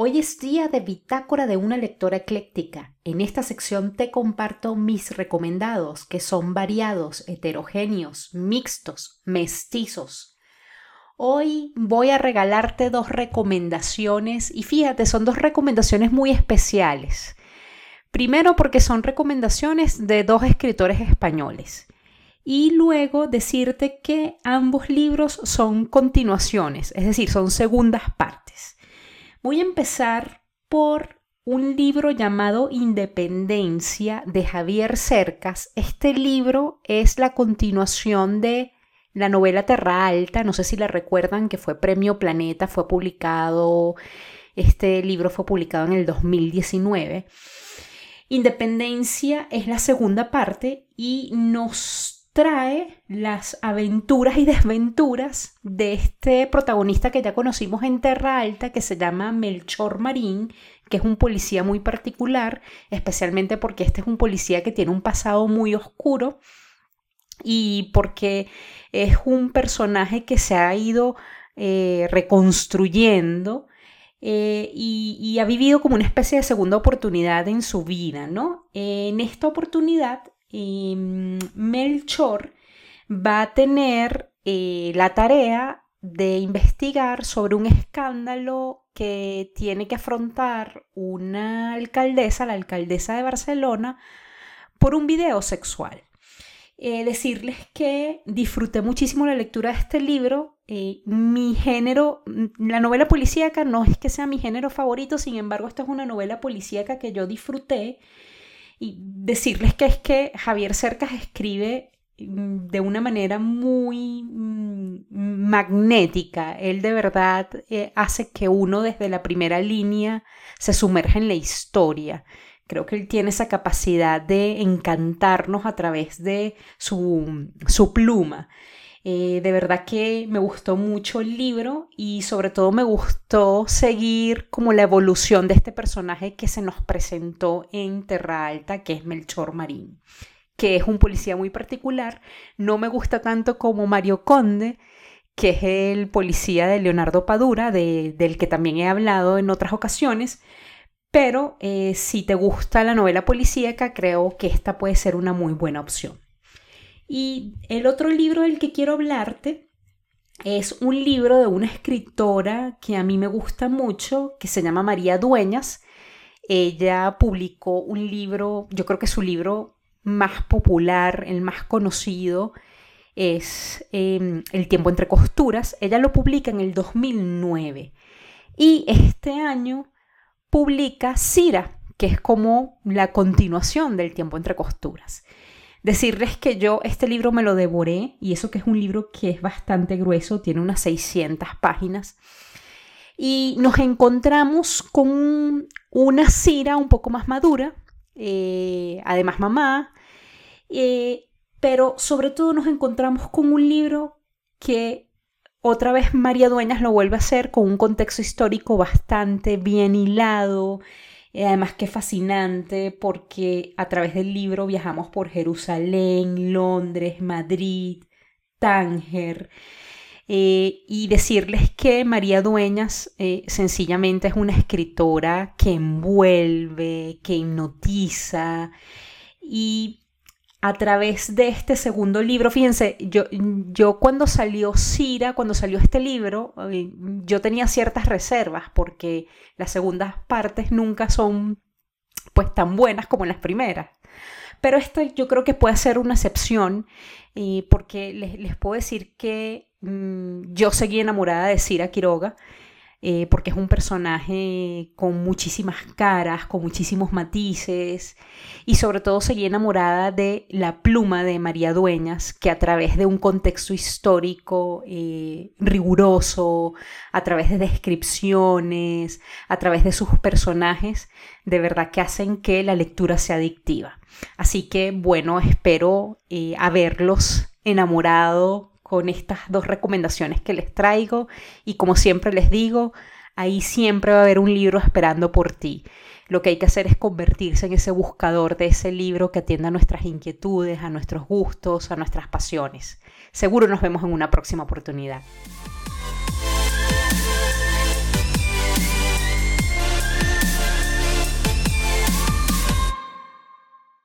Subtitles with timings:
[0.00, 2.94] Hoy es día de bitácora de una lectora ecléctica.
[3.02, 10.38] En esta sección te comparto mis recomendados, que son variados, heterogéneos, mixtos, mestizos.
[11.16, 17.34] Hoy voy a regalarte dos recomendaciones y fíjate, son dos recomendaciones muy especiales.
[18.12, 21.88] Primero porque son recomendaciones de dos escritores españoles.
[22.44, 28.77] Y luego decirte que ambos libros son continuaciones, es decir, son segundas partes.
[29.40, 35.70] Voy a empezar por un libro llamado Independencia de Javier Cercas.
[35.76, 38.72] Este libro es la continuación de
[39.14, 43.94] la novela Terra Alta, no sé si la recuerdan, que fue Premio Planeta, fue publicado,
[44.56, 47.26] este libro fue publicado en el 2019.
[48.28, 57.10] Independencia es la segunda parte y nos trae las aventuras y desventuras de este protagonista
[57.10, 60.54] que ya conocimos en Terra Alta, que se llama Melchor Marín,
[60.88, 65.02] que es un policía muy particular, especialmente porque este es un policía que tiene un
[65.02, 66.38] pasado muy oscuro
[67.42, 68.46] y porque
[68.92, 71.16] es un personaje que se ha ido
[71.56, 73.66] eh, reconstruyendo
[74.20, 78.68] eh, y, ha vivido como una especie de segunda oportunidad en su vida, ¿no?
[78.74, 80.22] en esta oportunidad
[80.52, 82.52] mm, Melchor
[83.10, 90.86] va a tener eh, la tarea de investigar sobre un escándalo que tiene que afrontar
[90.94, 93.98] una alcaldesa, la alcaldesa de Barcelona,
[94.78, 96.02] por un video sexual.
[96.80, 100.58] Eh, decirles que disfruté muchísimo la lectura de este libro.
[100.68, 105.36] Eh, mi género, mm, la novela policíaca no es que sea mi género favorito, sin
[105.36, 107.98] embargo, esta es una novela policíaca que yo disfruté
[108.78, 116.52] y decirles que es que Javier Cercas escribe mm, de una manera muy mm, magnética.
[116.52, 120.24] Él de verdad eh, hace que uno desde la primera línea
[120.58, 122.24] se sumerja en la historia.
[122.66, 128.48] Creo que él tiene esa capacidad de encantarnos a través de su, su pluma.
[129.04, 134.50] Eh, de verdad que me gustó mucho el libro y sobre todo me gustó seguir
[134.50, 139.04] como la evolución de este personaje que se nos presentó en Terra Alta, que es
[139.04, 140.00] Melchor Marín,
[140.56, 142.20] que es un policía muy particular.
[142.56, 144.78] No me gusta tanto como Mario Conde,
[145.36, 150.42] que es el policía de Leonardo Padura, del que también he hablado en otras ocasiones.
[151.10, 155.54] Pero eh, si te gusta la novela policíaca, creo que esta puede ser una muy
[155.54, 156.20] buena opción.
[157.08, 159.70] Y el otro libro del que quiero hablarte
[160.44, 164.82] es un libro de una escritora que a mí me gusta mucho, que se llama
[164.82, 165.82] María Dueñas.
[166.48, 172.52] Ella publicó un libro, yo creo que su libro más popular, el más conocido,
[173.16, 175.76] es em, El tiempo entre costuras.
[175.80, 177.92] Ella lo publica en el 2009
[178.56, 179.92] y este año
[180.50, 185.24] publica Cira, que es como la continuación del tiempo entre costuras.
[185.82, 189.30] Decirles que yo este libro me lo devoré y eso que es un libro que
[189.30, 192.16] es bastante grueso, tiene unas 600 páginas.
[193.16, 197.74] Y nos encontramos con una Cira un poco más madura,
[198.14, 199.92] eh, además mamá,
[200.68, 201.28] eh,
[201.60, 204.20] pero sobre todo nos encontramos con un libro
[204.58, 205.08] que
[205.60, 210.80] otra vez María Dueñas lo vuelve a hacer con un contexto histórico bastante bien hilado,
[211.32, 218.04] eh, además que fascinante porque a través del libro viajamos por Jerusalén, Londres, Madrid,
[218.58, 219.50] Tánger.
[220.30, 228.70] Eh, y decirles que María Dueñas eh, sencillamente es una escritora que envuelve, que hipnotiza
[229.40, 230.07] y
[230.60, 236.00] a través de este segundo libro, fíjense, yo, yo cuando salió Cira, cuando salió este
[236.00, 236.90] libro, eh,
[237.24, 241.60] yo tenía ciertas reservas porque las segundas partes nunca son
[242.32, 243.88] pues tan buenas como las primeras.
[244.60, 246.86] Pero esto yo creo que puede ser una excepción
[247.36, 252.34] eh, porque les, puedo decir que mm, yo seguí enamorada de Cira Quiroga.
[253.00, 258.16] Eh, porque es un personaje con muchísimas caras, con muchísimos matices
[258.66, 263.06] y sobre todo seguí enamorada de la pluma de María Dueñas, que a través de
[263.06, 266.74] un contexto histórico eh, riguroso,
[267.12, 271.08] a través de descripciones, a través de sus personajes,
[271.44, 274.00] de verdad que hacen que la lectura sea adictiva.
[274.36, 281.28] Así que bueno, espero eh, haberlos enamorado con estas dos recomendaciones que les traigo
[281.64, 282.92] y como siempre les digo,
[283.36, 285.84] ahí siempre va a haber un libro esperando por ti.
[286.26, 289.68] Lo que hay que hacer es convertirse en ese buscador de ese libro que atienda
[289.68, 293.00] a nuestras inquietudes, a nuestros gustos, a nuestras pasiones.
[293.32, 295.22] Seguro nos vemos en una próxima oportunidad.